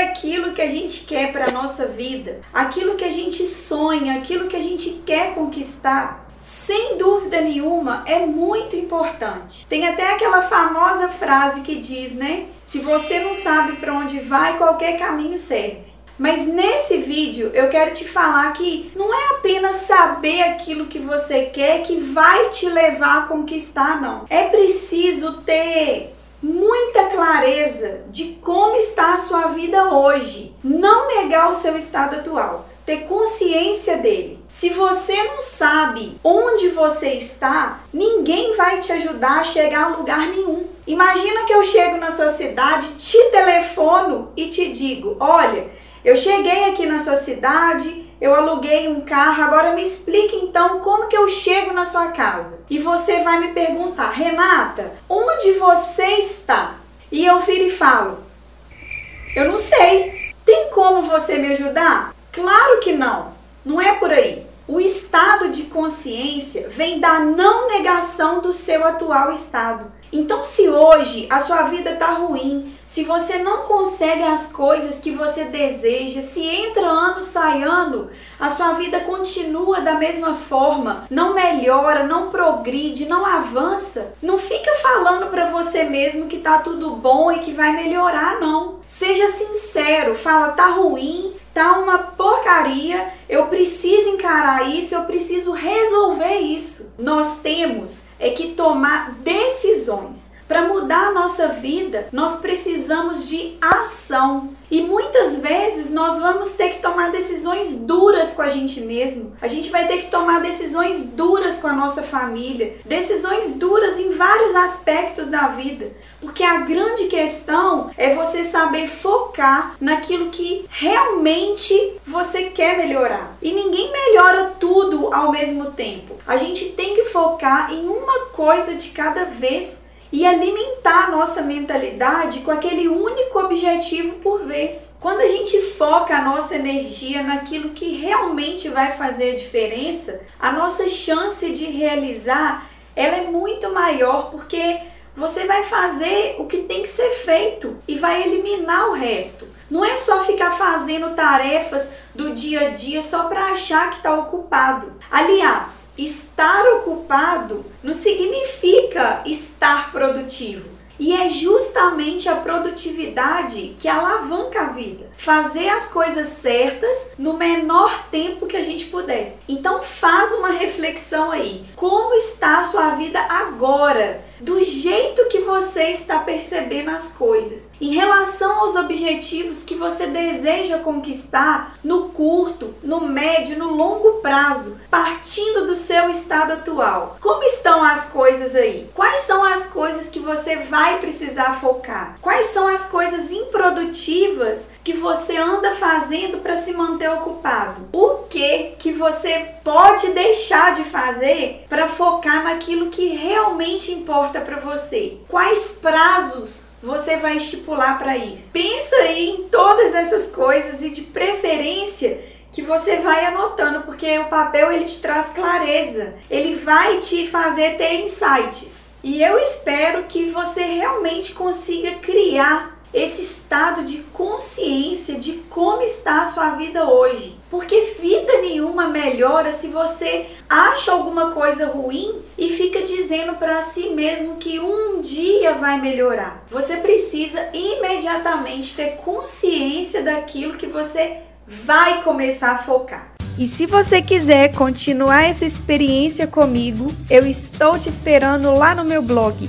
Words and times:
Aquilo 0.00 0.52
que 0.52 0.62
a 0.62 0.68
gente 0.68 1.04
quer 1.04 1.32
para 1.32 1.46
a 1.48 1.52
nossa 1.52 1.86
vida, 1.86 2.40
aquilo 2.52 2.96
que 2.96 3.04
a 3.04 3.10
gente 3.10 3.46
sonha, 3.46 4.16
aquilo 4.16 4.48
que 4.48 4.56
a 4.56 4.60
gente 4.60 5.02
quer 5.06 5.34
conquistar, 5.34 6.26
sem 6.40 6.96
dúvida 6.96 7.40
nenhuma, 7.40 8.02
é 8.06 8.20
muito 8.20 8.74
importante. 8.74 9.66
Tem 9.66 9.86
até 9.86 10.14
aquela 10.14 10.42
famosa 10.42 11.08
frase 11.08 11.60
que 11.60 11.76
diz, 11.76 12.14
né? 12.14 12.46
Se 12.64 12.80
você 12.80 13.18
não 13.20 13.34
sabe 13.34 13.76
para 13.76 13.92
onde 13.92 14.20
vai, 14.20 14.56
qualquer 14.56 14.98
caminho 14.98 15.36
serve. 15.36 15.90
Mas 16.18 16.46
nesse 16.46 16.98
vídeo 16.98 17.50
eu 17.54 17.68
quero 17.70 17.94
te 17.94 18.06
falar 18.06 18.52
que 18.52 18.92
não 18.94 19.12
é 19.12 19.36
apenas 19.36 19.76
saber 19.76 20.42
aquilo 20.42 20.84
que 20.84 20.98
você 20.98 21.46
quer 21.46 21.82
que 21.82 21.96
vai 21.96 22.50
te 22.50 22.68
levar 22.68 23.18
a 23.18 23.26
conquistar, 23.26 24.00
não. 24.00 24.26
É 24.28 24.44
preciso 24.44 25.38
ter 25.38 26.14
muita 26.42 27.04
clareza 27.04 28.02
de 28.08 28.38
como 28.42 28.76
está 28.76 29.14
a 29.14 29.18
sua 29.18 29.48
vida 29.48 29.94
hoje. 29.94 30.54
Não 30.62 31.08
negar 31.08 31.50
o 31.50 31.54
seu 31.54 31.76
estado 31.76 32.16
atual, 32.16 32.68
ter 32.86 33.06
consciência 33.06 33.98
dele. 33.98 34.38
Se 34.48 34.70
você 34.70 35.22
não 35.24 35.40
sabe 35.40 36.18
onde 36.24 36.70
você 36.70 37.12
está, 37.12 37.80
ninguém 37.92 38.56
vai 38.56 38.80
te 38.80 38.92
ajudar 38.92 39.40
a 39.40 39.44
chegar 39.44 39.84
a 39.84 39.96
lugar 39.96 40.28
nenhum. 40.28 40.66
Imagina 40.86 41.44
que 41.44 41.52
eu 41.52 41.62
chego 41.62 41.98
na 41.98 42.10
sua 42.10 42.32
cidade, 42.32 42.94
te 42.98 43.16
telefono 43.30 44.32
e 44.36 44.48
te 44.48 44.72
digo: 44.72 45.16
olha, 45.20 45.68
eu 46.04 46.16
cheguei 46.16 46.70
aqui 46.70 46.86
na 46.86 46.98
sua 46.98 47.16
cidade, 47.16 48.10
eu 48.20 48.34
aluguei 48.34 48.88
um 48.88 49.00
carro, 49.00 49.42
agora 49.42 49.74
me 49.74 49.82
explique 49.82 50.36
então 50.36 50.80
como 50.80 51.08
que 51.08 51.16
eu 51.16 51.28
chego 51.28 51.72
na 51.72 51.84
sua 51.84 52.08
casa. 52.08 52.60
E 52.68 52.78
você 52.78 53.22
vai 53.22 53.40
me 53.40 53.48
perguntar, 53.48 54.10
Renata, 54.10 54.92
onde 55.08 55.52
você 55.52 56.04
está? 56.16 56.74
E 57.10 57.24
eu 57.24 57.40
viro 57.40 57.64
e 57.64 57.70
falo, 57.70 58.18
eu 59.34 59.50
não 59.50 59.58
sei. 59.58 60.32
Tem 60.44 60.68
como 60.70 61.02
você 61.02 61.38
me 61.38 61.52
ajudar? 61.52 62.14
Claro 62.32 62.80
que 62.80 62.92
não. 62.92 63.32
Não 63.64 63.80
é 63.80 63.94
por 63.94 64.10
aí. 64.10 64.46
O 64.66 64.80
estado 64.80 65.50
de 65.50 65.64
consciência 65.64 66.68
vem 66.68 67.00
da 67.00 67.20
não 67.20 67.68
negação 67.68 68.40
do 68.40 68.52
seu 68.52 68.84
atual 68.84 69.32
estado. 69.32 69.90
Então, 70.12 70.42
se 70.42 70.68
hoje 70.68 71.26
a 71.30 71.40
sua 71.40 71.62
vida 71.62 71.92
está 71.92 72.12
ruim, 72.12 72.74
se 72.84 73.04
você 73.04 73.38
não 73.38 73.58
consegue 73.58 74.24
as 74.24 74.46
coisas 74.46 74.98
que 74.98 75.12
você 75.12 75.44
deseja, 75.44 76.20
se 76.22 76.42
entra 76.42 76.82
ano, 76.82 77.22
sai 77.22 77.62
ano, 77.62 78.10
a 78.38 78.48
sua 78.48 78.72
vida 78.72 78.98
continua 79.00 79.80
da 79.80 79.94
mesma 79.94 80.34
forma, 80.34 81.04
não 81.08 81.32
melhora, 81.32 82.02
não 82.02 82.30
progride, 82.30 83.06
não 83.06 83.24
avança, 83.24 84.12
não 84.20 84.38
fica 84.38 84.72
falando 84.82 85.30
para 85.30 85.46
você 85.52 85.84
mesmo 85.84 86.26
que 86.26 86.38
tá 86.38 86.58
tudo 86.58 86.90
bom 86.96 87.30
e 87.30 87.38
que 87.38 87.52
vai 87.52 87.72
melhorar, 87.72 88.40
não. 88.40 88.80
Seja 88.88 89.28
sincero, 89.28 90.16
fala 90.16 90.48
tá 90.48 90.66
ruim, 90.66 91.32
tá 91.54 91.78
uma 91.78 91.98
porcaria, 91.98 93.08
eu 93.28 93.46
preciso 93.46 94.08
encarar 94.08 94.68
isso, 94.68 94.96
eu 94.96 95.02
preciso 95.02 95.52
resolver 95.52 96.38
isso. 96.38 96.92
Nós 96.98 97.36
temos 97.36 97.99
é 98.20 98.30
que 98.30 98.52
tomar 98.52 99.12
decisões. 99.14 100.32
Para 100.46 100.68
mudar 100.68 101.08
a 101.08 101.12
nossa 101.12 101.48
vida, 101.48 102.08
nós 102.12 102.36
precisamos 102.36 103.28
de 103.28 103.56
ação. 103.60 104.50
E 104.70 104.82
muitas 104.82 105.29
nós 105.90 106.20
vamos 106.20 106.52
ter 106.52 106.70
que 106.70 106.82
tomar 106.82 107.10
decisões 107.10 107.74
duras 107.74 108.32
com 108.32 108.42
a 108.42 108.48
gente 108.48 108.80
mesmo. 108.80 109.32
A 109.40 109.46
gente 109.46 109.70
vai 109.70 109.86
ter 109.86 109.98
que 109.98 110.10
tomar 110.10 110.40
decisões 110.40 111.04
duras 111.04 111.58
com 111.58 111.66
a 111.66 111.72
nossa 111.72 112.02
família, 112.02 112.76
decisões 112.84 113.54
duras 113.54 113.98
em 113.98 114.12
vários 114.12 114.54
aspectos 114.54 115.28
da 115.28 115.48
vida. 115.48 115.92
Porque 116.20 116.44
a 116.44 116.60
grande 116.60 117.04
questão 117.06 117.90
é 117.96 118.14
você 118.14 118.44
saber 118.44 118.88
focar 118.88 119.74
naquilo 119.80 120.30
que 120.30 120.66
realmente 120.68 121.94
você 122.06 122.44
quer 122.44 122.76
melhorar. 122.76 123.36
E 123.40 123.52
ninguém 123.52 123.90
melhora 123.90 124.52
tudo 124.58 125.12
ao 125.12 125.32
mesmo 125.32 125.72
tempo. 125.72 126.16
A 126.26 126.36
gente 126.36 126.66
tem 126.70 126.94
que 126.94 127.06
focar 127.06 127.72
em 127.72 127.88
uma 127.88 128.26
coisa 128.26 128.74
de 128.74 128.90
cada 128.90 129.24
vez 129.24 129.80
e 130.12 130.26
alimentar 130.26 131.06
a 131.06 131.10
nossa 131.10 131.42
mentalidade 131.42 132.40
com 132.40 132.50
aquele 132.50 132.88
único 132.88 133.38
objetivo 133.38 134.16
por 134.16 134.44
vez. 134.44 134.94
Quando 135.00 135.20
a 135.20 135.28
gente 135.28 135.60
foca 135.72 136.16
a 136.16 136.22
nossa 136.22 136.56
energia 136.56 137.22
naquilo 137.22 137.70
que 137.70 137.96
realmente 137.96 138.68
vai 138.68 138.96
fazer 138.96 139.32
a 139.32 139.36
diferença, 139.36 140.20
a 140.38 140.52
nossa 140.52 140.88
chance 140.88 141.50
de 141.50 141.66
realizar 141.66 142.68
ela 142.94 143.16
é 143.16 143.24
muito 143.24 143.72
maior 143.72 144.30
porque 144.30 144.80
você 145.16 145.46
vai 145.46 145.64
fazer 145.64 146.36
o 146.38 146.46
que 146.46 146.58
tem 146.58 146.82
que 146.82 146.88
ser 146.88 147.10
feito 147.10 147.76
e 147.86 147.98
vai 147.98 148.22
eliminar 148.22 148.88
o 148.88 148.94
resto. 148.94 149.46
Não 149.70 149.84
é 149.84 149.96
só 149.96 150.24
ficar 150.24 150.52
fazendo 150.52 151.14
tarefas 151.14 151.90
do 152.14 152.34
dia 152.34 152.68
a 152.68 152.68
dia 152.70 153.02
só 153.02 153.24
para 153.24 153.52
achar 153.52 153.90
que 153.90 153.96
está 153.98 154.14
ocupado. 154.14 154.92
Aliás, 155.10 155.79
estar 156.04 156.64
ocupado 156.74 157.64
não 157.82 157.94
significa 157.94 159.22
estar 159.24 159.92
produtivo. 159.92 160.80
E 160.98 161.14
é 161.14 161.30
justamente 161.30 162.28
a 162.28 162.36
produtividade 162.36 163.74
que 163.80 163.88
alavanca 163.88 164.60
a 164.60 164.66
vida. 164.66 165.08
Fazer 165.16 165.70
as 165.70 165.86
coisas 165.86 166.28
certas 166.28 167.12
no 167.16 167.32
menor 167.32 168.04
tempo 168.10 168.46
que 168.46 168.56
a 168.56 168.62
gente 168.62 168.84
puder. 168.84 169.38
Então 169.48 169.82
faz 169.82 170.30
uma 170.32 170.50
reflexão 170.50 171.32
aí. 171.32 171.64
Como 171.74 172.14
está 172.16 172.60
a 172.60 172.64
sua 172.64 172.90
vida 172.90 173.18
agora? 173.18 174.22
Do 174.40 174.64
jeito 174.64 175.26
que 175.28 175.40
você 175.40 175.90
está 175.90 176.20
percebendo 176.20 176.90
as 176.90 177.12
coisas. 177.12 177.70
Em 177.80 177.94
relação 177.94 178.60
aos 178.60 178.74
objetivos 178.74 179.62
que 179.62 179.74
você 179.74 180.06
deseja 180.06 180.78
conquistar 180.78 181.78
no 181.84 182.08
curto, 182.08 182.74
no 182.82 183.02
médio, 183.02 183.58
no 183.58 183.74
longo 183.74 184.20
prazo, 184.20 184.78
partindo 184.90 185.66
do 185.66 185.74
seu 185.74 186.08
estado 186.08 186.54
atual. 186.54 187.18
Como 187.20 187.42
estão 187.44 187.84
as 187.84 188.06
coisas 188.06 188.54
aí? 188.54 188.88
Quais 188.94 189.20
são 189.20 189.44
as 189.44 189.66
coisas 189.66 190.08
que 190.08 190.20
você 190.20 190.56
vai 190.56 190.98
precisar 190.98 191.60
focar? 191.60 192.16
Quais 192.20 192.46
são 192.46 192.66
as 192.66 192.84
coisas 192.84 193.30
improdutivas 193.30 194.66
que 194.82 194.92
você 194.94 195.36
anda 195.36 195.74
fazendo 195.74 196.38
para 196.38 196.56
se 196.56 196.72
manter 196.72 197.10
ocupado? 197.10 197.88
O 197.92 198.24
que 198.28 198.74
que 198.78 198.92
você 198.92 199.46
pode 199.62 200.08
deixar 200.08 200.74
de 200.74 200.84
fazer 200.84 201.64
para 201.68 201.88
focar 201.88 202.42
naquilo 202.42 202.90
que 202.90 203.08
realmente 203.08 203.92
importa 203.92 204.40
para 204.40 204.56
você? 204.56 205.18
Quais 205.28 205.78
prazos 205.80 206.62
você 206.82 207.16
vai 207.16 207.36
estipular 207.36 207.98
para 207.98 208.16
isso? 208.16 208.52
Pensa 208.52 208.96
aí 208.96 209.30
em 209.30 209.48
todas 209.48 209.94
essas 209.94 210.28
coisas 210.28 210.80
e 210.82 210.90
de 210.90 211.02
preferência 211.02 212.20
que 212.52 212.62
você 212.62 212.96
vai 212.96 213.24
anotando, 213.26 213.82
porque 213.82 214.18
o 214.18 214.28
papel 214.28 214.72
ele 214.72 214.84
te 214.84 215.00
traz 215.00 215.28
clareza, 215.28 216.14
ele 216.28 216.56
vai 216.56 216.98
te 216.98 217.28
fazer 217.28 217.76
ter 217.76 218.02
insights. 218.02 218.90
E 219.02 219.22
eu 219.22 219.38
espero 219.38 220.04
que 220.04 220.30
você 220.30 220.62
realmente 220.62 221.32
consiga 221.32 221.92
criar 221.92 222.69
esse 222.92 223.22
estado 223.22 223.84
de 223.84 223.98
consciência 224.12 225.16
de 225.16 225.34
como 225.48 225.82
está 225.82 226.22
a 226.22 226.26
sua 226.26 226.50
vida 226.50 226.88
hoje. 226.88 227.36
Porque 227.50 227.96
vida 228.00 228.40
nenhuma 228.42 228.88
melhora 228.88 229.52
se 229.52 229.68
você 229.68 230.26
acha 230.48 230.92
alguma 230.92 231.30
coisa 231.32 231.66
ruim 231.66 232.20
e 232.36 232.50
fica 232.50 232.82
dizendo 232.82 233.34
para 233.34 233.62
si 233.62 233.90
mesmo 233.90 234.36
que 234.36 234.58
um 234.58 235.00
dia 235.00 235.54
vai 235.54 235.80
melhorar. 235.80 236.44
Você 236.50 236.76
precisa 236.76 237.48
imediatamente 237.52 238.74
ter 238.74 238.96
consciência 238.96 240.02
daquilo 240.02 240.56
que 240.56 240.66
você 240.66 241.18
vai 241.46 242.02
começar 242.02 242.52
a 242.52 242.58
focar. 242.58 243.12
E 243.38 243.46
se 243.46 243.64
você 243.64 244.02
quiser 244.02 244.54
continuar 244.54 245.22
essa 245.22 245.46
experiência 245.46 246.26
comigo, 246.26 246.92
eu 247.08 247.26
estou 247.26 247.78
te 247.78 247.88
esperando 247.88 248.52
lá 248.52 248.74
no 248.74 248.84
meu 248.84 249.00
blog 249.00 249.48